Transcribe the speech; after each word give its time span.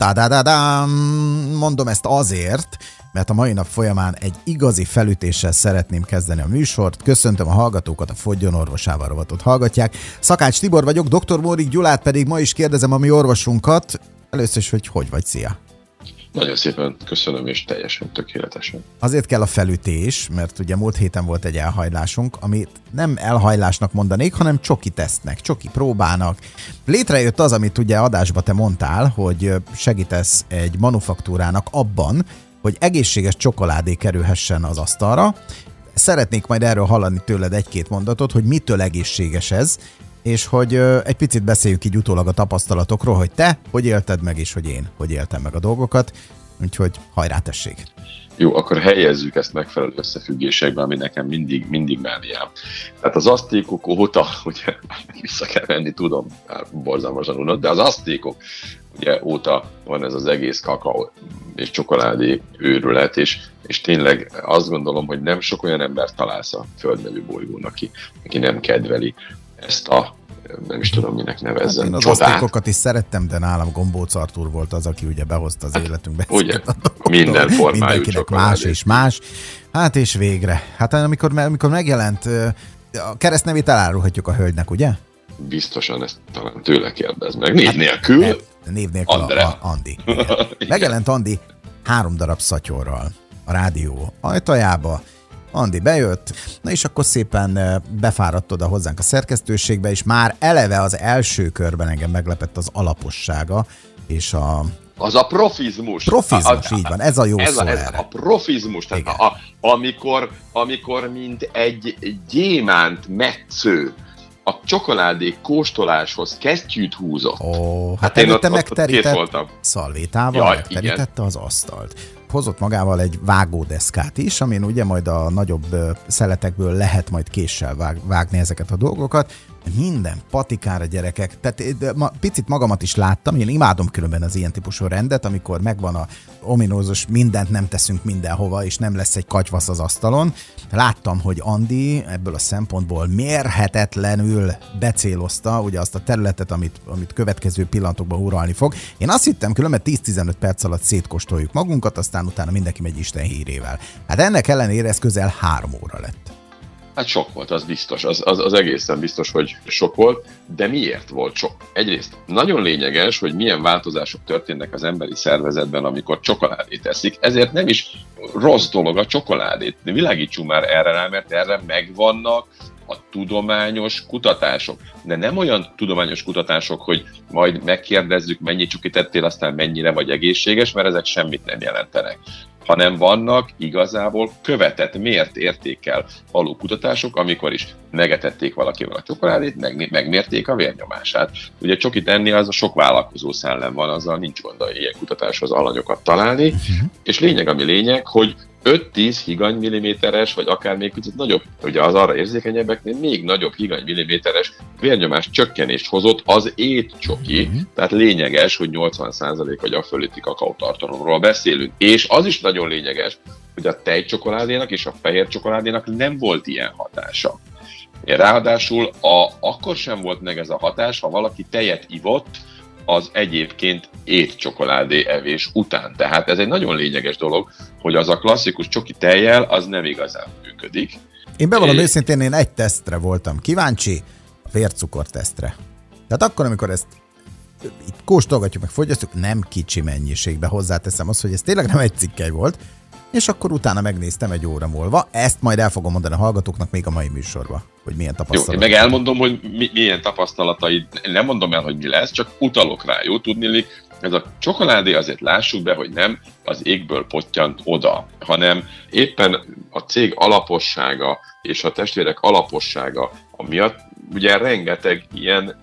Tadadadám! 0.00 0.90
Mondom 1.58 1.88
ezt 1.88 2.06
azért, 2.06 2.76
mert 3.12 3.30
a 3.30 3.34
mai 3.34 3.52
nap 3.52 3.66
folyamán 3.66 4.16
egy 4.20 4.34
igazi 4.44 4.84
felütéssel 4.84 5.52
szeretném 5.52 6.02
kezdeni 6.02 6.40
a 6.40 6.46
műsort. 6.46 7.02
Köszöntöm 7.02 7.48
a 7.48 7.52
hallgatókat, 7.52 8.10
a 8.10 8.14
Fogjon 8.14 8.54
orvosával 8.54 9.08
rovatot 9.08 9.42
hallgatják. 9.42 9.96
Szakács 10.20 10.60
Tibor 10.60 10.84
vagyok, 10.84 11.06
dr. 11.06 11.40
Mórik 11.40 11.68
Gyulát 11.68 12.02
pedig 12.02 12.26
ma 12.26 12.40
is 12.40 12.52
kérdezem 12.52 12.92
a 12.92 12.98
mi 12.98 13.10
orvosunkat. 13.10 14.00
Először 14.30 14.56
is, 14.56 14.70
hogy 14.70 14.86
hogy 14.86 15.10
vagy, 15.10 15.24
szia! 15.26 15.69
Nagyon 16.32 16.56
szépen 16.56 16.96
köszönöm, 17.06 17.46
és 17.46 17.64
teljesen 17.64 18.12
tökéletesen. 18.12 18.84
Azért 18.98 19.26
kell 19.26 19.40
a 19.40 19.46
felütés, 19.46 20.28
mert 20.34 20.58
ugye 20.58 20.76
múlt 20.76 20.96
héten 20.96 21.24
volt 21.24 21.44
egy 21.44 21.56
elhajlásunk, 21.56 22.36
amit 22.40 22.70
nem 22.90 23.14
elhajlásnak 23.16 23.92
mondanék, 23.92 24.34
hanem 24.34 24.60
csoki 24.60 24.90
tesznek, 24.90 25.40
csoki 25.40 25.68
próbának. 25.72 26.38
Létrejött 26.84 27.40
az, 27.40 27.52
amit 27.52 27.78
ugye 27.78 27.98
adásba 27.98 28.40
te 28.40 28.52
mondtál, 28.52 29.08
hogy 29.08 29.52
segítesz 29.76 30.44
egy 30.48 30.78
manufaktúrának 30.78 31.66
abban, 31.70 32.24
hogy 32.62 32.76
egészséges 32.80 33.36
csokoládé 33.36 33.94
kerülhessen 33.94 34.64
az 34.64 34.78
asztalra. 34.78 35.34
Szeretnék 35.94 36.46
majd 36.46 36.62
erről 36.62 36.86
hallani 36.86 37.20
tőled 37.24 37.52
egy-két 37.52 37.88
mondatot, 37.88 38.32
hogy 38.32 38.44
mitől 38.44 38.82
egészséges 38.82 39.50
ez, 39.50 39.78
és 40.22 40.46
hogy 40.46 40.74
egy 41.04 41.16
picit 41.16 41.42
beszéljük 41.42 41.84
így 41.84 41.96
utólag 41.96 42.26
a 42.26 42.32
tapasztalatokról, 42.32 43.14
hogy 43.14 43.30
te 43.30 43.58
hogy 43.70 43.86
élted 43.86 44.22
meg, 44.22 44.38
és 44.38 44.52
hogy 44.52 44.68
én 44.68 44.88
hogy 44.96 45.10
éltem 45.10 45.42
meg 45.42 45.54
a 45.54 45.60
dolgokat. 45.60 46.12
Úgyhogy 46.62 46.96
hajrá 47.14 47.38
tessék! 47.38 47.82
Jó, 48.36 48.56
akkor 48.56 48.78
helyezzük 48.78 49.34
ezt 49.34 49.52
megfelelő 49.52 49.92
összefüggésekben, 49.96 50.84
ami 50.84 50.96
nekem 50.96 51.26
mindig, 51.26 51.66
mindig 51.68 51.98
mániám. 52.00 52.48
Tehát 53.00 53.16
az 53.16 53.26
asztékok 53.26 53.86
óta, 53.86 54.26
ugye 54.44 54.76
vissza 55.20 55.46
kell 55.46 55.64
venni, 55.66 55.92
tudom, 55.92 56.26
borzalmasan 56.72 57.36
unott, 57.36 57.60
de 57.60 57.68
az 57.68 57.78
asztékok 57.78 58.36
ugye 58.98 59.20
óta 59.22 59.70
van 59.84 60.04
ez 60.04 60.14
az 60.14 60.26
egész 60.26 60.60
kakaó 60.60 61.10
és 61.54 61.70
csokoládé 61.70 62.40
őrület, 62.58 63.16
és, 63.16 63.38
és 63.66 63.80
tényleg 63.80 64.32
azt 64.42 64.68
gondolom, 64.68 65.06
hogy 65.06 65.20
nem 65.20 65.40
sok 65.40 65.62
olyan 65.62 65.80
ember 65.80 66.14
találsz 66.14 66.54
a 66.54 66.64
földnevű 66.78 67.22
bolygón, 67.22 67.64
aki, 67.64 67.90
aki 68.24 68.38
nem 68.38 68.60
kedveli 68.60 69.14
ezt 69.60 69.88
a 69.88 70.18
nem 70.68 70.80
is 70.80 70.90
tudom, 70.90 71.14
minek 71.14 71.40
nevezzem. 71.40 71.92
Hát 71.92 71.92
én 71.92 71.94
az 71.94 72.20
asztékokat 72.20 72.66
is 72.66 72.74
szerettem, 72.74 73.26
de 73.26 73.38
nálam 73.38 73.72
Gombóc 73.72 74.14
Artur 74.14 74.50
volt 74.50 74.72
az, 74.72 74.86
aki 74.86 75.06
ugye 75.06 75.24
behozta 75.24 75.66
az 75.66 75.72
hát, 75.72 75.86
életünkbe. 75.86 76.26
Ugye, 76.28 76.60
minden 77.10 77.48
formájú 77.48 77.80
Mindenkinek 77.80 78.28
más 78.28 78.62
és 78.62 78.84
más. 78.84 79.20
Hát 79.72 79.96
és 79.96 80.14
végre. 80.14 80.62
Hát 80.76 80.92
amikor, 80.92 81.38
amikor 81.38 81.70
megjelent, 81.70 82.24
a 82.92 83.16
keresztnevét 83.18 83.68
elárulhatjuk 83.68 84.28
a 84.28 84.34
hölgynek, 84.34 84.70
ugye? 84.70 84.90
Biztosan 85.36 86.02
ezt 86.02 86.16
talán 86.32 86.62
tőle 86.62 86.92
kérdez 86.92 87.34
meg. 87.34 87.54
Név 87.54 87.66
hát, 87.66 87.74
nélkül. 87.74 88.24
Hát, 88.24 88.38
név 88.64 88.90
nélkül 88.90 89.20
Andre. 89.20 89.42
A, 89.42 89.48
a 89.48 89.58
Andi. 89.60 89.98
Megjelent 90.68 91.08
Andi 91.08 91.38
három 91.84 92.16
darab 92.16 92.40
szatyorral 92.40 93.12
a 93.44 93.52
rádió 93.52 94.12
ajtajába, 94.20 95.02
Andi 95.50 95.78
bejött, 95.78 96.34
na 96.62 96.70
és 96.70 96.84
akkor 96.84 97.04
szépen 97.04 97.82
befáradt 98.00 98.52
oda 98.52 98.66
hozzánk 98.66 98.98
a 98.98 99.02
szerkesztőségbe, 99.02 99.90
és 99.90 100.02
már 100.02 100.34
eleve 100.38 100.80
az 100.80 100.98
első 100.98 101.48
körben 101.48 101.88
engem 101.88 102.10
meglepett 102.10 102.56
az 102.56 102.68
alapossága, 102.72 103.66
és 104.06 104.32
a, 104.32 104.64
az 104.96 105.14
a 105.14 105.26
profizmus. 105.26 106.04
Profizmus, 106.04 106.70
a, 106.70 106.76
így 106.76 106.86
van, 106.88 107.00
ez 107.00 107.18
a 107.18 107.24
jó 107.24 107.38
ez 107.38 107.54
szó 107.54 107.60
a, 107.60 107.68
ez 107.68 107.88
A 107.96 108.04
profizmus, 108.04 108.86
tehát 108.86 109.06
a, 109.06 109.24
a, 109.24 109.36
amikor, 109.60 110.30
amikor 110.52 111.12
mint 111.12 111.48
egy 111.52 111.96
gyémánt 112.30 113.08
metsző 113.08 113.94
a 114.44 114.54
csokoládé 114.64 115.36
kóstoláshoz 115.42 116.36
kesztyűt 116.38 116.94
húzott. 116.94 117.40
Ó, 117.40 117.90
hát, 117.90 118.00
hát 118.00 118.18
én 118.18 118.30
ott, 118.30 118.48
megterített, 118.48 119.16
ott, 119.16 119.34
ott 119.34 119.48
szalvétával 119.60 120.42
Jaj, 120.42 120.56
megterítette 120.56 121.10
igen. 121.12 121.24
az 121.24 121.36
asztalt 121.36 122.19
hozott 122.30 122.58
magával 122.58 123.00
egy 123.00 123.18
vágódeszkát 123.24 124.18
is, 124.18 124.40
amin 124.40 124.64
ugye 124.64 124.84
majd 124.84 125.08
a 125.08 125.30
nagyobb 125.30 125.66
szeletekből 126.06 126.72
lehet 126.72 127.10
majd 127.10 127.28
késsel 127.28 127.74
vág, 127.74 128.00
vágni 128.06 128.38
ezeket 128.38 128.70
a 128.70 128.76
dolgokat. 128.76 129.32
Minden 129.76 130.20
patikára 130.30 130.84
gyerekek. 130.84 131.40
Tehát 131.40 131.62
ma, 131.96 132.10
picit 132.20 132.48
magamat 132.48 132.82
is 132.82 132.94
láttam, 132.94 133.36
én 133.36 133.48
imádom 133.48 133.88
különben 133.88 134.22
az 134.22 134.34
ilyen 134.34 134.52
típusú 134.52 134.86
rendet, 134.86 135.24
amikor 135.24 135.60
megvan 135.60 135.94
a 135.94 136.06
ominózus 136.42 137.06
mindent 137.06 137.50
nem 137.50 137.68
teszünk 137.68 138.04
mindenhova, 138.04 138.64
és 138.64 138.76
nem 138.76 138.96
lesz 138.96 139.16
egy 139.16 139.26
katyvasz 139.26 139.68
az 139.68 139.80
asztalon. 139.80 140.34
Láttam, 140.70 141.20
hogy 141.20 141.40
Andi 141.44 142.04
ebből 142.08 142.34
a 142.34 142.38
szempontból 142.38 143.06
mérhetetlenül 143.06 144.52
becélozta 144.78 145.60
ugye 145.60 145.80
azt 145.80 145.94
a 145.94 146.02
területet, 146.02 146.50
amit, 146.50 146.80
amit 146.86 147.12
következő 147.12 147.66
pillanatokban 147.66 148.20
uralni 148.20 148.52
fog. 148.52 148.74
Én 148.98 149.10
azt 149.10 149.24
hittem, 149.24 149.52
különben 149.52 149.80
10-15 149.84 150.32
perc 150.38 150.64
alatt 150.64 150.82
szétkostoljuk 150.82 151.52
magunkat, 151.52 151.98
aztán 151.98 152.19
utána 152.26 152.50
mindenki 152.50 152.82
megy 152.82 152.98
Isten 152.98 153.22
hírével. 153.22 153.78
Hát 154.08 154.18
ennek 154.18 154.48
ellenére 154.48 154.88
ez 154.88 154.98
közel 154.98 155.34
három 155.38 155.70
óra 155.82 156.00
lett. 156.00 156.38
Hát 156.94 157.06
sok 157.06 157.32
volt, 157.32 157.50
az 157.50 157.64
biztos, 157.64 158.04
az, 158.04 158.22
az, 158.24 158.38
az 158.38 158.52
egészen 158.52 159.00
biztos, 159.00 159.30
hogy 159.30 159.56
sok 159.64 159.94
volt, 159.94 160.26
de 160.56 160.66
miért 160.66 161.08
volt 161.08 161.34
sok? 161.34 161.52
Egyrészt 161.72 162.16
nagyon 162.26 162.62
lényeges, 162.62 163.18
hogy 163.18 163.34
milyen 163.34 163.62
változások 163.62 164.20
történnek 164.24 164.74
az 164.74 164.82
emberi 164.82 165.14
szervezetben, 165.14 165.84
amikor 165.84 166.20
csokoládét 166.20 166.86
eszik, 166.86 167.16
ezért 167.20 167.52
nem 167.52 167.68
is 167.68 167.90
rossz 168.34 168.68
dolog 168.68 168.98
a 168.98 169.06
csokoládét. 169.06 169.76
Világítsunk 169.82 170.48
már 170.48 170.64
erre 170.64 170.90
rá, 170.90 171.08
mert 171.08 171.32
erre 171.32 171.60
megvannak 171.66 172.46
a 172.90 172.96
tudományos 173.10 174.06
kutatások. 174.06 174.80
De 175.02 175.16
nem 175.16 175.36
olyan 175.36 175.66
tudományos 175.76 176.22
kutatások, 176.22 176.82
hogy 176.82 177.04
majd 177.30 177.64
megkérdezzük, 177.64 178.40
mennyi 178.40 178.66
csukit 178.66 178.96
ettél, 178.96 179.24
aztán 179.24 179.54
mennyire 179.54 179.92
vagy 179.92 180.10
egészséges, 180.10 180.72
mert 180.72 180.86
ezek 180.86 181.04
semmit 181.04 181.44
nem 181.44 181.60
jelentenek 181.60 182.18
hanem 182.70 182.96
vannak 182.96 183.50
igazából 183.56 184.30
követett, 184.42 184.98
mért 184.98 185.36
értékkel 185.36 186.06
való 186.32 186.56
kutatások, 186.56 187.16
amikor 187.16 187.52
is 187.52 187.66
megetették 187.90 188.54
valakivel 188.54 188.96
a 188.96 189.02
csokoládét, 189.02 189.56
meg, 189.56 189.90
megmérték 189.90 190.48
a 190.48 190.54
vérnyomását. 190.54 191.30
Ugye 191.58 191.76
csokit 191.76 192.08
enni 192.08 192.30
az 192.30 192.48
a 192.48 192.52
sok 192.52 192.74
vállalkozó 192.74 193.32
szellem 193.32 193.74
van, 193.74 193.88
azzal 193.88 194.18
nincs 194.18 194.40
gond 194.40 194.62
ilyen 194.74 194.94
kutatáshoz 194.98 195.50
alanyokat 195.50 196.04
találni, 196.04 196.46
uh-huh. 196.46 196.90
és 197.02 197.18
lényeg, 197.18 197.48
ami 197.48 197.64
lényeg, 197.64 198.06
hogy 198.06 198.34
5-10 198.64 199.18
higany 199.24 199.56
milliméteres, 199.56 200.34
vagy 200.34 200.48
akár 200.48 200.76
még 200.76 200.92
kicsit 200.94 201.16
nagyobb, 201.16 201.42
ugye 201.62 201.82
az 201.82 201.94
arra 201.94 202.16
érzékenyebbeknél 202.16 202.96
még 202.98 203.24
nagyobb 203.24 203.54
higany 203.54 203.82
milliméteres 203.84 204.52
vérnyomás 204.80 205.30
csökkenést 205.30 205.86
hozott 205.86 206.22
az 206.24 206.52
étcsoki, 206.54 207.46
mm-hmm. 207.48 207.60
tehát 207.74 207.90
lényeges, 207.90 208.56
hogy 208.56 208.68
80% 208.72 209.58
vagy 209.60 209.74
a 209.74 209.82
fölötti 209.82 210.20
kakaótartalomról 210.20 211.18
beszélünk. 211.18 211.72
És 211.78 212.06
az 212.08 212.26
is 212.26 212.40
nagyon 212.40 212.68
lényeges, 212.68 213.18
hogy 213.54 213.66
a 213.66 213.82
tejcsokoládénak 213.82 214.70
és 214.70 214.86
a 214.86 214.94
fehér 215.02 215.28
csokoládénak 215.28 215.96
nem 215.96 216.18
volt 216.18 216.46
ilyen 216.46 216.72
hatása. 216.76 217.40
Ráadásul 218.04 218.90
a, 219.00 219.28
akkor 219.40 219.76
sem 219.76 220.00
volt 220.00 220.20
meg 220.20 220.38
ez 220.38 220.50
a 220.50 220.58
hatás, 220.58 221.00
ha 221.00 221.10
valaki 221.10 221.46
tejet 221.50 221.84
ivott, 221.88 222.36
az 222.84 223.10
egyébként 223.12 223.88
étcsokoládé 224.04 225.06
evés 225.06 225.50
után. 225.52 225.94
Tehát 225.96 226.28
ez 226.28 226.38
egy 226.38 226.48
nagyon 226.48 226.76
lényeges 226.76 227.16
dolog, 227.16 227.50
hogy 227.80 227.94
az 227.94 228.08
a 228.08 228.18
klasszikus 228.18 228.68
csoki 228.68 228.92
tejjel 228.98 229.42
az 229.42 229.66
nem 229.66 229.84
igazán 229.84 230.26
működik. 230.42 230.92
Én 231.36 231.48
bevallom 231.48 231.78
é... 231.78 231.80
őszintén, 231.80 232.20
én 232.20 232.32
egy 232.32 232.50
tesztre 232.50 232.96
voltam 232.96 233.38
kíváncsi, 233.38 234.02
a 234.44 234.48
vércukor 234.52 235.06
tesztre. 235.06 235.56
Tehát 236.08 236.22
akkor, 236.32 236.46
amikor 236.46 236.70
ezt 236.70 236.86
itt 237.62 238.04
kóstolgatjuk, 238.04 238.62
meg 238.62 238.72
fogyasztjuk, 238.72 239.14
nem 239.14 239.40
kicsi 239.48 239.80
mennyiségbe 239.80 240.46
hozzáteszem 240.46 241.08
azt, 241.08 241.20
hogy 241.20 241.32
ez 241.32 241.42
tényleg 241.42 241.66
nem 241.66 241.78
egy 241.78 241.96
cikkely 241.96 242.30
volt, 242.30 242.58
és 243.10 243.28
akkor 243.28 243.52
utána 243.52 243.80
megnéztem 243.80 244.30
egy 244.30 244.46
óra 244.46 244.68
múlva. 244.68 245.08
Ezt 245.10 245.42
majd 245.42 245.58
el 245.58 245.70
fogom 245.70 245.92
mondani 245.92 246.14
a 246.14 246.18
hallgatóknak 246.18 246.70
még 246.70 246.86
a 246.86 246.90
mai 246.90 247.08
műsorban, 247.08 247.62
hogy 247.84 247.94
milyen 247.94 248.14
tapasztalat. 248.14 248.46
Jó, 248.46 248.52
én 248.52 248.70
meg 248.70 248.72
elmondom, 248.72 249.16
hogy 249.16 249.40
mi, 249.52 249.70
milyen 249.72 250.02
tapasztalataid, 250.02 250.86
nem 251.02 251.24
mondom 251.24 251.52
el, 251.52 251.62
hogy 251.62 251.76
mi 251.76 251.88
lesz, 251.88 252.10
csak 252.10 252.30
utalok 252.38 252.84
rá, 252.84 252.98
jó 253.02 253.18
tudni, 253.18 253.64
ez 254.00 254.12
a 254.12 254.24
csokoládé 254.38 254.94
azért 254.94 255.20
lássuk 255.20 255.62
be, 255.62 255.74
hogy 255.74 255.90
nem 255.90 256.18
az 256.44 256.66
égből 256.66 257.06
pottyant 257.06 257.60
oda, 257.64 258.06
hanem 258.18 258.68
éppen 258.90 259.40
a 259.70 259.78
cég 259.78 260.12
alapossága 260.16 261.18
és 261.42 261.64
a 261.64 261.72
testvérek 261.72 262.20
alapossága 262.20 263.10
miatt 263.48 263.78
ugye 264.14 264.36
rengeteg 264.36 265.06
ilyen 265.14 265.60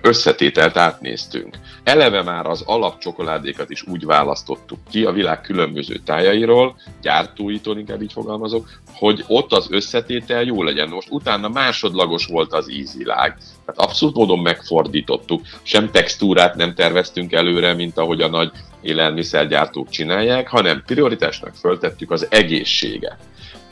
összetételt 0.00 0.76
átnéztünk. 0.76 1.56
Eleve 1.84 2.22
már 2.22 2.46
az 2.46 2.62
alapcsokoládékat 2.66 3.70
is 3.70 3.82
úgy 3.86 4.04
választottuk 4.04 4.78
ki 4.90 5.04
a 5.04 5.12
világ 5.12 5.40
különböző 5.40 5.96
tájairól, 5.96 6.76
gyártóitól 7.02 7.78
inkább 7.78 8.02
így 8.02 8.12
fogalmazok, 8.12 8.68
hogy 8.94 9.24
ott 9.26 9.52
az 9.52 9.66
összetétel 9.70 10.42
jó 10.42 10.62
legyen. 10.62 10.88
Most 10.88 11.10
utána 11.10 11.48
másodlagos 11.48 12.26
volt 12.26 12.52
az 12.52 12.70
ízilág. 12.70 13.36
Tehát 13.64 13.80
abszolút 13.80 14.14
módon 14.16 14.38
megfordítottuk. 14.38 15.42
Sem 15.62 15.90
textúrát 15.90 16.54
nem 16.54 16.74
terveztünk 16.74 17.32
előre, 17.32 17.74
mint 17.74 17.98
ahogy 17.98 18.20
a 18.20 18.28
nagy 18.28 18.50
élelmiszergyártók 18.80 19.88
csinálják, 19.88 20.48
hanem 20.48 20.82
prioritásnak 20.86 21.54
föltettük 21.54 22.10
az 22.10 22.26
egészséget 22.30 23.18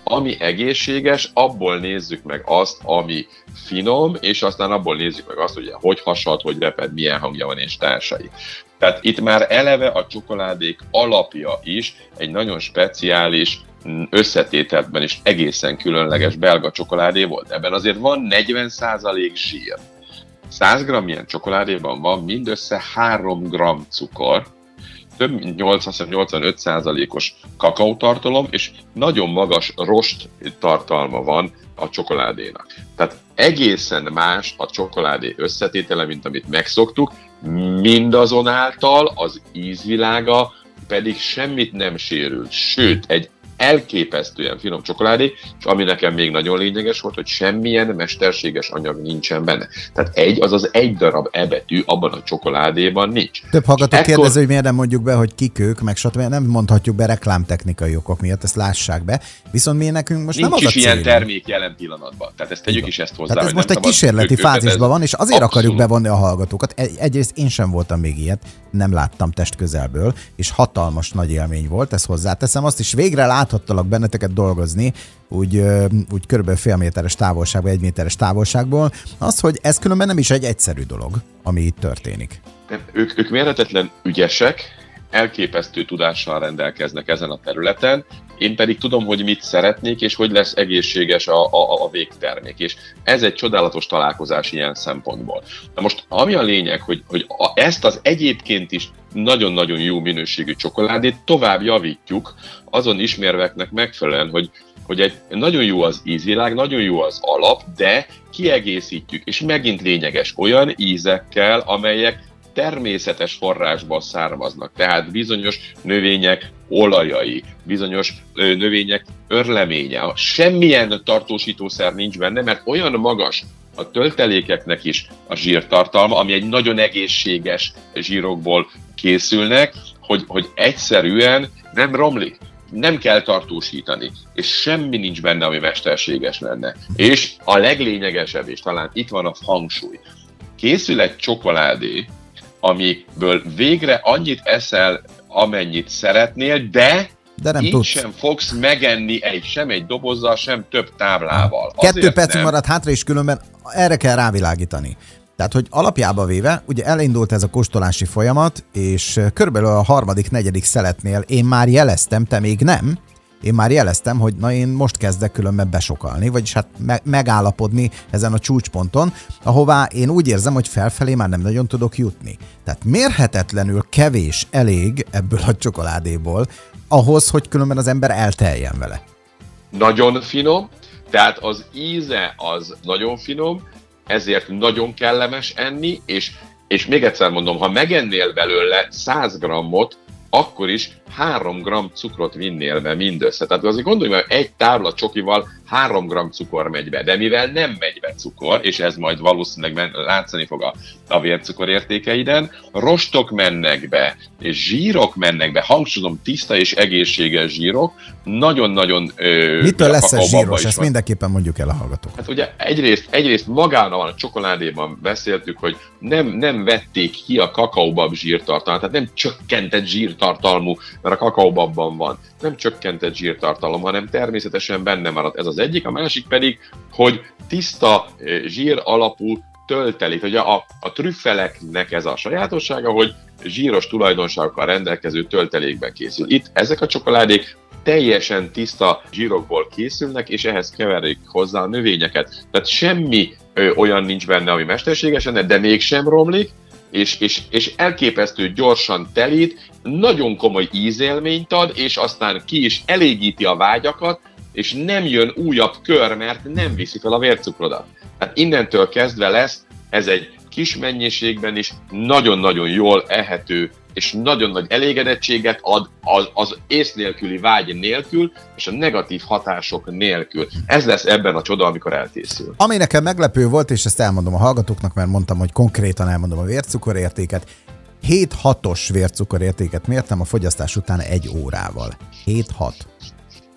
ami 0.05 0.37
egészséges, 0.41 1.31
abból 1.35 1.79
nézzük 1.79 2.23
meg 2.23 2.43
azt, 2.45 2.81
ami 2.83 3.27
finom, 3.55 4.17
és 4.21 4.43
aztán 4.43 4.73
abból 4.73 4.97
nézzük 4.97 5.27
meg 5.29 5.39
azt, 5.39 5.55
hogy 5.55 5.71
hogy 5.73 6.01
hasad, 6.01 6.41
hogy 6.41 6.59
reped, 6.59 6.93
milyen 6.93 7.19
hangja 7.19 7.47
van 7.47 7.59
és 7.59 7.77
társai. 7.77 8.31
Tehát 8.79 8.99
itt 9.05 9.21
már 9.21 9.47
eleve 9.49 9.89
a 9.89 10.07
csokoládék 10.07 10.79
alapja 10.91 11.59
is 11.63 11.97
egy 12.17 12.31
nagyon 12.31 12.59
speciális 12.59 13.61
összetételben 14.11 15.03
is 15.03 15.21
egészen 15.23 15.77
különleges 15.77 16.37
belga 16.37 16.71
csokoládé 16.71 17.25
volt. 17.25 17.51
Ebben 17.51 17.73
azért 17.73 17.99
van 17.99 18.29
40% 18.31 19.35
zsír. 19.35 19.79
100 20.49 20.85
g 20.85 21.09
ilyen 21.09 21.27
csokoládéban 21.27 22.01
van 22.01 22.25
mindössze 22.25 22.83
3 22.95 23.43
g 23.43 23.63
cukor, 23.89 24.43
több 25.17 25.31
mint 25.31 25.55
85%-os 25.63 27.35
kakaótartalom, 27.57 28.47
és 28.51 28.71
nagyon 28.93 29.29
magas 29.29 29.73
rost 29.77 30.29
tartalma 30.59 31.23
van 31.23 31.53
a 31.75 31.89
csokoládénak. 31.89 32.67
Tehát 32.97 33.17
egészen 33.35 34.03
más 34.13 34.55
a 34.57 34.67
csokoládé 34.67 35.35
összetétele, 35.37 36.05
mint 36.05 36.27
amit 36.27 36.49
megszoktuk, 36.49 37.13
mindazonáltal 37.81 39.13
az 39.15 39.41
ízvilága 39.53 40.53
pedig 40.87 41.19
semmit 41.19 41.73
nem 41.73 41.97
sérült, 41.97 42.51
sőt, 42.51 43.05
egy 43.09 43.31
elképesztően 43.57 44.59
finom 44.59 44.83
csokoládé, 44.83 45.33
és 45.59 45.65
ami 45.65 45.85
nekem 45.85 46.15
még 46.15 46.31
nagyon 46.31 46.59
lényeges 46.59 47.01
volt, 47.01 47.15
hogy 47.15 47.27
semmilyen 47.27 47.87
mesterséges 47.87 48.69
anyag 48.69 49.01
nincsen 49.03 49.45
benne. 49.45 49.69
Tehát 49.95 50.17
egy, 50.17 50.43
azaz 50.43 50.69
egy 50.73 50.97
darab 50.97 51.29
ebetű 51.31 51.83
abban 51.87 52.13
a 52.13 52.23
csokoládéban 52.23 53.09
nincs. 53.09 53.41
Több 53.51 53.65
hallgató 53.65 53.97
ekkor... 53.97 54.15
kérdező, 54.15 54.39
hogy 54.39 54.49
miért 54.49 54.65
nem 54.65 54.75
mondjuk 54.75 55.03
be, 55.03 55.15
hogy 55.15 55.35
kik 55.35 55.59
ők, 55.59 55.81
meg 55.81 55.97
stb. 55.97 56.17
Nem 56.17 56.45
mondhatjuk 56.45 56.97
be 56.97 57.07
reklámtechnikai 57.07 57.97
okok 57.97 58.21
miatt, 58.21 58.45
ezt 58.45 58.57
lássák 58.57 59.05
be. 59.05 59.21
Viszont 59.51 59.79
mi 59.79 59.91
nekünk 59.91 60.25
most 60.25 60.39
nincs 60.39 60.51
nem 60.51 60.59
az 60.59 60.75
is 60.75 60.77
a 60.77 60.79
ilyen 60.79 61.03
termék 61.03 61.49
jelen 61.49 61.75
pillanatban. 61.77 62.33
Tehát 62.37 62.53
ezt 62.53 62.65
tegyük 62.65 62.87
is 62.87 62.99
ezt 62.99 63.15
hozzá. 63.17 63.35
Tehát 63.35 63.49
ez 63.49 63.55
most 63.55 63.71
egy 63.71 63.81
kísérleti 63.81 64.37
fázisban 64.37 64.89
van, 64.89 65.03
és 65.03 65.13
azért 65.13 65.43
abszolút. 65.43 65.53
akarjuk 65.53 65.77
bevonni 65.77 66.09
a 66.09 66.15
hallgatókat. 66.15 66.75
Egyrészt 66.99 67.37
én 67.37 67.49
sem 67.49 67.71
voltam 67.71 68.01
még 68.01 68.19
ilyet, 68.19 68.43
nem 68.71 68.93
láttam 68.93 69.31
test 69.31 69.57
közelből, 69.57 70.15
és 70.37 70.51
hatalmas 70.51 71.11
nagy 71.11 71.31
élmény 71.31 71.69
volt, 71.69 71.93
ezt 71.93 72.07
hozzáteszem. 72.07 72.65
Azt 72.65 72.81
is 72.81 72.93
végre 72.93 73.27
lát 73.27 73.44
láthattalak 73.45 73.87
benneteket 73.87 74.33
dolgozni, 74.33 74.93
úgy, 75.29 75.65
úgy 76.13 76.27
körülbelül 76.27 76.61
fél 76.61 76.77
méteres 76.77 77.15
távolságban, 77.15 77.73
egy 77.73 77.81
méteres 77.81 78.17
távolságból, 78.17 78.93
az, 79.19 79.41
hogy 79.41 79.59
ez 79.63 79.79
különben 79.79 80.07
nem 80.07 80.19
is 80.19 80.31
egy 80.31 80.45
egyszerű 80.45 80.83
dolog, 80.83 81.13
ami 81.43 81.61
itt 81.61 81.79
történik. 81.79 82.41
Ők, 82.93 83.19
ők 83.19 83.31
mérhetetlen 83.31 83.91
ügyesek, 84.03 84.74
elképesztő 85.15 85.85
tudással 85.85 86.39
rendelkeznek 86.39 87.09
ezen 87.09 87.31
a 87.31 87.39
területen, 87.45 88.05
én 88.39 88.57
pedig 88.57 88.79
tudom, 88.79 89.05
hogy 89.05 89.25
mit 89.25 89.43
szeretnék, 89.43 90.01
és 90.01 90.15
hogy 90.15 90.31
lesz 90.31 90.53
egészséges 90.57 91.29
a, 91.29 91.45
a, 91.45 91.85
a 91.85 91.91
végtermék. 91.91 92.59
És 92.59 92.77
ez 93.05 93.23
egy 93.23 93.35
csodálatos 93.35 93.87
találkozás 93.87 94.53
ilyen 94.53 94.75
szempontból. 94.75 95.43
Na 95.75 95.83
most, 95.83 96.05
ami 96.09 96.35
a 96.35 96.43
lényeg, 96.43 96.81
hogy, 96.81 97.03
hogy 97.07 97.25
a, 97.29 97.61
ezt 97.61 97.85
az 97.85 98.01
egyébként 98.03 98.73
is 98.73 98.91
nagyon-nagyon 99.13 99.81
jó 99.81 100.01
minőségű 100.01 100.55
csokoládét 100.55 101.17
tovább 101.25 101.63
javítjuk 101.63 102.35
azon 102.71 103.01
ismérveknek 103.01 103.71
megfelelően, 103.71 104.31
hogy, 104.31 104.51
hogy 104.87 105.01
egy 105.01 105.15
nagyon 105.29 105.65
jó 105.65 105.83
az 105.83 106.01
ízvilág, 106.05 106.55
nagyon 106.55 106.81
jó 106.81 107.01
az 107.01 107.19
alap, 107.23 107.63
de 107.77 108.07
kiegészítjük, 108.33 109.23
és 109.25 109.41
megint 109.41 109.83
lényeges 109.83 110.35
olyan 110.37 110.73
ízekkel, 110.77 111.61
amelyek 111.61 112.19
természetes 112.55 113.35
forrásból 113.35 114.01
származnak, 114.01 114.73
tehát 114.77 115.11
bizonyos 115.11 115.73
növények 115.83 116.51
olajai, 116.69 117.45
bizonyos 117.63 118.13
növények 118.35 119.05
örleménye. 119.29 120.13
Semmilyen 120.15 121.01
tartósítószer 121.05 121.95
nincs 121.95 122.19
benne, 122.19 122.43
mert 122.43 122.63
olyan 122.65 122.93
magas 122.93 123.45
a 123.75 123.91
töltelékeknek 123.91 124.85
is 124.85 125.07
a 125.27 125.35
zsírtartalma, 125.35 126.17
ami 126.17 126.33
egy 126.33 126.49
nagyon 126.49 126.79
egészséges 126.79 127.73
zsírokból 127.95 128.67
készülnek, 128.95 129.75
hogy, 130.01 130.25
hogy 130.27 130.49
egyszerűen 130.55 131.49
nem 131.73 131.95
romlik 131.95 132.39
nem 132.71 132.99
kell 132.99 133.23
tartósítani, 133.23 134.11
és 134.35 134.47
semmi 134.47 134.97
nincs 134.97 135.23
benne, 135.23 135.47
ami 135.47 135.59
mesterséges 135.59 136.41
lenne. 136.41 136.75
És 136.97 137.33
a 137.45 137.59
leglényegesebb, 137.59 138.49
és 138.49 138.61
talán 138.61 138.91
itt 138.93 139.09
van 139.09 139.27
a 139.27 139.33
hangsúly, 139.45 139.99
készül 140.57 141.01
egy 141.01 141.17
csokoládé, 141.17 142.07
amiből 142.65 143.43
végre 143.57 144.01
annyit 144.03 144.41
eszel, 144.45 145.01
amennyit 145.29 145.89
szeretnél, 145.89 146.69
de 146.71 147.09
de 147.43 147.53
nem 147.53 147.63
Így 147.63 147.71
tudsz. 147.71 147.87
sem 147.87 148.11
fogsz 148.11 148.53
megenni 148.53 149.23
egy, 149.23 149.45
sem 149.45 149.71
egy 149.71 149.87
dobozzal, 149.87 150.37
sem 150.37 150.65
több 150.71 150.97
táblával. 150.97 151.73
Kettő 151.79 152.13
perc 152.13 152.35
maradt 152.35 152.67
hátra, 152.67 152.91
és 152.91 153.05
különben 153.05 153.41
erre 153.73 153.97
kell 153.97 154.15
rávilágítani. 154.15 154.97
Tehát, 155.37 155.53
hogy 155.53 155.67
alapjába 155.71 156.25
véve, 156.25 156.63
ugye 156.67 156.85
elindult 156.85 157.33
ez 157.33 157.43
a 157.43 157.51
kóstolási 157.51 158.05
folyamat, 158.05 158.65
és 158.73 159.21
körülbelül 159.35 159.69
a 159.69 159.83
harmadik, 159.83 160.31
negyedik 160.31 160.65
szeletnél 160.65 161.21
én 161.27 161.45
már 161.45 161.69
jeleztem, 161.69 162.25
te 162.25 162.41
még 162.41 162.61
nem, 162.61 162.99
én 163.45 163.55
már 163.55 163.71
jeleztem, 163.71 164.19
hogy 164.19 164.35
na 164.35 164.53
én 164.53 164.69
most 164.69 164.97
kezdek 164.97 165.33
különben 165.33 165.71
besokalni, 165.71 166.29
vagyis 166.29 166.53
hát 166.53 166.67
me- 166.79 167.05
megállapodni 167.05 167.91
ezen 168.11 168.33
a 168.33 168.39
csúcsponton, 168.39 169.13
ahová 169.43 169.85
én 169.85 170.11
úgy 170.11 170.29
érzem, 170.29 170.53
hogy 170.53 170.69
felfelé 170.69 171.15
már 171.15 171.29
nem 171.29 171.41
nagyon 171.41 171.67
tudok 171.67 171.99
jutni. 171.99 172.37
Tehát 172.65 172.85
mérhetetlenül 172.85 173.85
kevés 173.89 174.47
elég 174.51 175.07
ebből 175.11 175.41
a 175.47 175.55
csokoládéból, 175.55 176.47
ahhoz, 176.89 177.31
hogy 177.31 177.49
különben 177.49 177.77
az 177.77 177.87
ember 177.87 178.11
elteljen 178.11 178.75
vele. 178.79 179.03
Nagyon 179.71 180.21
finom, 180.21 180.69
tehát 181.11 181.39
az 181.39 181.65
íze 181.75 182.35
az 182.37 182.77
nagyon 182.83 183.17
finom, 183.17 183.63
ezért 184.07 184.49
nagyon 184.49 184.95
kellemes 184.95 185.53
enni, 185.57 186.01
és, 186.07 186.31
és 186.69 186.87
még 186.87 187.05
egyszer 187.05 187.31
mondom, 187.31 187.59
ha 187.59 187.71
megennél 187.71 188.33
belőle 188.33 188.87
100 188.91 189.39
grammot, 189.39 189.99
akkor 190.35 190.71
is 190.71 190.91
3 191.11 191.63
g 191.63 191.71
cukrot 191.95 192.35
vinnél 192.35 192.81
be 192.81 192.95
mindössze. 192.95 193.47
Tehát 193.47 193.65
azért 193.65 193.85
gondolj 193.85 194.13
hogy 194.13 194.25
egy 194.29 194.51
tábla 194.57 194.93
csokival 194.93 195.49
3 195.67 196.07
g 196.07 196.33
cukor 196.33 196.69
megy 196.69 196.91
be, 196.91 197.03
de 197.03 197.17
mivel 197.17 197.47
nem 197.47 197.77
megy 197.79 197.99
be 198.01 198.15
cukor, 198.17 198.61
és 198.63 198.79
ez 198.79 198.97
majd 198.97 199.21
valószínűleg 199.21 199.91
látszani 199.93 200.47
fog 200.47 200.63
a, 200.63 200.75
a 201.09 201.21
vércukor 201.21 201.69
értékeiden, 201.69 202.51
rostok 202.73 203.31
mennek 203.31 203.89
be, 203.89 204.17
és 204.41 204.65
zsírok 204.67 205.15
mennek 205.17 205.53
be, 205.53 205.63
hangsúlyozom, 205.67 206.21
tiszta 206.23 206.57
és 206.57 206.73
egészséges 206.73 207.53
zsírok, 207.53 207.93
nagyon-nagyon... 208.25 209.13
Mitől 209.63 209.91
lesz 209.91 210.13
ez 210.13 210.29
zsíros? 210.29 210.65
Ezt 210.65 210.77
van. 210.77 210.85
mindenképpen 210.85 211.31
mondjuk 211.31 211.59
el 211.59 211.69
a 211.69 211.75
hallgatók. 211.75 212.17
Hát 212.17 212.29
ugye 212.29 212.53
egyrészt, 212.57 213.07
egyrészt 213.11 213.47
magában 213.47 214.09
a 214.09 214.15
csokoládéban 214.15 214.99
beszéltük, 215.03 215.59
hogy 215.59 215.77
nem, 215.99 216.27
nem 216.27 216.65
vették 216.65 217.11
ki 217.11 217.39
a 217.39 217.51
kakaóbab 217.51 218.15
zsírtartalmat, 218.15 218.81
tehát 218.81 218.95
nem 218.95 219.09
csökkentett 219.15 219.87
zsírtartalmú 220.25 220.77
mert 221.03 221.15
a 221.15 221.19
kakaóbabban 221.19 221.97
van. 221.97 222.19
Nem 222.41 222.57
csökkentett 222.57 223.15
zsírtartalom, 223.15 223.81
hanem 223.81 224.09
természetesen 224.09 224.83
benne 224.83 225.11
maradt. 225.11 225.39
Ez 225.39 225.47
az 225.47 225.59
egyik. 225.59 225.87
A 225.87 225.91
másik 225.91 226.27
pedig, 226.27 226.59
hogy 226.93 227.21
tiszta 227.49 228.07
eh, 228.19 228.43
zsír 228.45 228.81
alapú 228.85 229.39
töltelék. 229.67 230.23
Ugye 230.23 230.41
a, 230.41 230.65
a 230.81 230.93
trüffeleknek 230.93 231.93
ez 231.93 232.07
a 232.07 232.17
sajátossága, 232.17 232.91
hogy 232.91 233.13
zsíros 233.45 233.87
tulajdonságokkal 233.87 234.67
rendelkező 234.67 235.25
töltelékben 235.25 235.93
készül. 235.93 236.31
Itt 236.31 236.51
ezek 236.53 236.81
a 236.81 236.87
csokoládék 236.87 237.57
teljesen 237.83 238.51
tiszta 238.53 239.03
zsírokból 239.13 239.69
készülnek, 239.75 240.29
és 240.29 240.45
ehhez 240.45 240.71
keverik 240.71 241.19
hozzá 241.27 241.63
a 241.63 241.67
növényeket. 241.67 242.47
Tehát 242.51 242.67
semmi 242.67 243.35
ö, 243.55 243.73
olyan 243.75 244.05
nincs 244.05 244.27
benne, 244.27 244.53
ami 244.53 244.65
mesterségesen, 244.65 245.47
de 245.47 245.59
mégsem 245.59 246.09
romlik, 246.09 246.51
és, 246.95 247.21
és, 247.21 247.41
és 247.51 247.73
elképesztő 247.77 248.53
gyorsan 248.53 249.09
telít, 249.13 249.71
nagyon 249.83 250.37
komoly 250.37 250.69
ízélményt 250.73 251.53
ad, 251.53 251.73
és 251.75 251.97
aztán 251.97 252.43
ki 252.47 252.65
is 252.65 252.83
elégíti 252.87 253.45
a 253.45 253.57
vágyakat, 253.57 254.21
és 254.53 254.73
nem 254.73 255.05
jön 255.05 255.33
újabb 255.37 255.75
kör, 255.83 256.17
mert 256.17 256.55
nem 256.55 256.75
viszi 256.75 256.99
fel 256.99 257.13
a 257.13 257.19
vércukrodat. 257.19 257.87
Tehát 258.19 258.37
innentől 258.37 258.89
kezdve 258.89 259.29
lesz 259.29 259.67
ez 259.91 260.07
egy 260.07 260.31
kis 260.49 260.77
mennyiségben 260.77 261.57
is 261.57 261.73
nagyon-nagyon 261.91 262.69
jól 262.69 263.05
ehető 263.07 263.71
és 263.95 264.13
nagyon 264.13 264.51
nagy 264.51 264.67
elégedettséget 264.69 265.59
ad 265.63 265.89
az, 266.03 266.29
az 266.35 266.59
ész 266.67 266.95
nélküli 266.95 267.39
vágy 267.39 267.77
nélkül, 267.79 268.33
és 268.57 268.67
a 268.67 268.71
negatív 268.71 269.23
hatások 269.27 269.91
nélkül. 269.91 270.47
Ez 270.67 270.87
lesz 270.87 271.05
ebben 271.05 271.35
a 271.35 271.43
csoda, 271.43 271.67
amikor 271.67 271.93
elkészül. 271.93 272.55
Ami 272.57 272.77
nekem 272.77 273.03
meglepő 273.03 273.49
volt, 273.49 273.71
és 273.71 273.85
ezt 273.85 274.01
elmondom 274.01 274.35
a 274.35 274.39
hallgatóknak, 274.39 274.95
mert 274.95 275.09
mondtam, 275.09 275.39
hogy 275.39 275.53
konkrétan 275.53 276.09
elmondom 276.09 276.39
a 276.39 276.45
vércukorértéket. 276.45 277.47
7-6-os 278.09 278.89
vércukorértéket 278.93 279.87
mértem 279.87 280.21
a 280.21 280.25
fogyasztás 280.25 280.77
után 280.77 281.01
egy 281.01 281.29
órával. 281.29 281.97
7-6. 282.27 282.73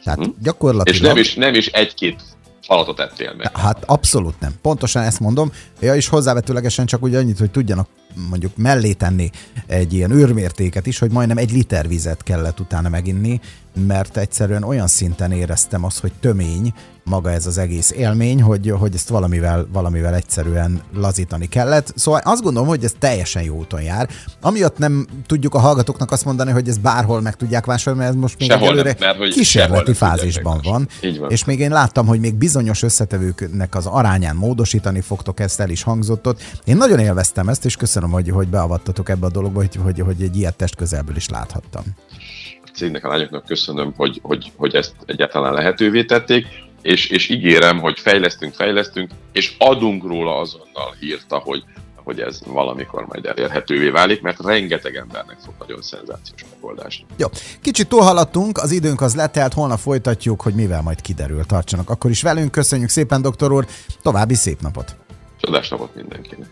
Tehát 0.03 0.19
hm? 0.19 0.29
gyakorlatilag... 0.41 0.95
És 0.95 1.07
nem 1.07 1.17
is, 1.17 1.35
nem 1.35 1.53
is 1.53 1.67
egy-két 1.67 2.21
falatot 2.61 2.99
ettél 2.99 3.33
meg. 3.37 3.57
Hát 3.57 3.83
abszolút 3.85 4.39
nem. 4.39 4.51
Pontosan 4.61 5.03
ezt 5.03 5.19
mondom. 5.19 5.51
Ja, 5.79 5.95
és 5.95 6.07
hozzávetőlegesen 6.07 6.85
csak 6.85 7.03
úgy 7.03 7.15
annyit, 7.15 7.37
hogy 7.39 7.51
tudjanak 7.51 7.87
mondjuk 8.29 8.57
mellé 8.57 8.93
tenni 8.93 9.29
egy 9.67 9.93
ilyen 9.93 10.11
őrmértéket 10.11 10.85
is, 10.85 10.99
hogy 10.99 11.11
majdnem 11.11 11.37
egy 11.37 11.51
liter 11.51 11.87
vizet 11.87 12.23
kellett 12.23 12.59
utána 12.59 12.89
meginni, 12.89 13.39
mert 13.85 14.17
egyszerűen 14.17 14.63
olyan 14.63 14.87
szinten 14.87 15.31
éreztem 15.31 15.83
azt, 15.83 15.99
hogy 15.99 16.11
tömény 16.19 16.73
maga 17.07 17.31
ez 17.31 17.45
az 17.45 17.57
egész 17.57 17.91
élmény, 17.91 18.41
hogy, 18.41 18.73
hogy 18.79 18.93
ezt 18.95 19.09
valamivel, 19.09 19.67
valamivel 19.71 20.15
egyszerűen 20.15 20.81
lazítani 20.93 21.47
kellett. 21.47 21.93
Szóval 21.95 22.21
azt 22.23 22.41
gondolom, 22.41 22.67
hogy 22.67 22.83
ez 22.83 22.93
teljesen 22.99 23.43
jó 23.43 23.55
úton 23.55 23.81
jár. 23.81 24.09
Amiatt 24.41 24.77
nem 24.77 25.07
tudjuk 25.25 25.53
a 25.53 25.59
hallgatóknak 25.59 26.11
azt 26.11 26.25
mondani, 26.25 26.51
hogy 26.51 26.67
ez 26.67 26.77
bárhol 26.77 27.21
meg 27.21 27.35
tudják 27.35 27.65
vásárolni, 27.65 27.99
mert 27.99 28.15
ez 28.15 28.21
most 28.21 28.39
még 28.39 28.49
sehol 28.49 28.67
előre 28.67 28.95
nem, 28.99 29.17
mert, 29.17 29.33
kísérleti 29.33 29.93
fázisban 29.93 30.59
van. 30.63 30.87
van. 31.19 31.29
És 31.29 31.45
még 31.45 31.59
én 31.59 31.71
láttam, 31.71 32.05
hogy 32.05 32.19
még 32.19 32.35
bizonyos 32.35 32.83
összetevőknek 32.83 33.75
az 33.75 33.85
arányán 33.85 34.35
módosítani 34.35 35.01
fogtok, 35.01 35.39
ezt 35.39 35.59
el 35.59 35.69
is 35.69 35.83
hangzott 35.83 36.27
ott. 36.27 36.41
Én 36.65 36.77
nagyon 36.77 36.99
élveztem 36.99 37.49
ezt, 37.49 37.65
és 37.65 37.75
köszönöm, 37.75 38.06
hogy, 38.11 38.29
hogy 38.29 38.47
beavattatok 38.47 39.09
ebbe 39.09 39.25
a 39.25 39.29
dologba, 39.29 39.59
hogy, 39.59 39.75
hogy, 39.75 39.99
hogy 39.99 40.21
egy 40.21 40.35
ilyet 40.35 40.57
test 40.57 40.75
közelből 40.75 41.15
is 41.15 41.29
láthattam 41.29 41.83
cégnek, 42.77 43.05
a 43.05 43.07
lányoknak 43.07 43.45
köszönöm, 43.45 43.93
hogy, 43.95 44.19
hogy, 44.23 44.51
hogy 44.55 44.75
ezt 44.75 44.95
egyáltalán 45.05 45.53
lehetővé 45.53 46.03
tették, 46.03 46.45
és, 46.81 47.09
és 47.09 47.29
ígérem, 47.29 47.79
hogy 47.79 47.99
fejlesztünk, 47.99 48.53
fejlesztünk, 48.53 49.11
és 49.31 49.55
adunk 49.57 50.03
róla 50.03 50.37
azonnal 50.37 50.95
hírt, 50.99 51.25
hogy, 51.29 51.63
hogy 51.95 52.19
ez 52.19 52.39
valamikor 52.45 53.05
majd 53.05 53.25
elérhetővé 53.25 53.89
válik, 53.89 54.21
mert 54.21 54.39
rengeteg 54.39 54.95
embernek 54.95 55.37
fog 55.45 55.53
nagyon 55.59 55.81
szenzációs 55.81 56.45
megoldás. 56.53 57.05
Jó, 57.17 57.27
kicsit 57.61 57.87
túlhaladtunk, 57.87 58.57
az 58.57 58.71
időnk 58.71 59.01
az 59.01 59.15
letelt, 59.15 59.53
holnap 59.53 59.79
folytatjuk, 59.79 60.41
hogy 60.41 60.53
mivel 60.53 60.81
majd 60.81 61.01
kiderül. 61.01 61.45
Tartsanak 61.45 61.89
akkor 61.89 62.09
is 62.09 62.21
velünk, 62.21 62.51
köszönjük 62.51 62.89
szépen, 62.89 63.21
doktor 63.21 63.51
úr, 63.51 63.65
további 64.01 64.33
szép 64.33 64.61
napot! 64.61 64.95
Csodás 65.41 65.69
napot 65.69 65.95
mindenkinek! 65.95 66.49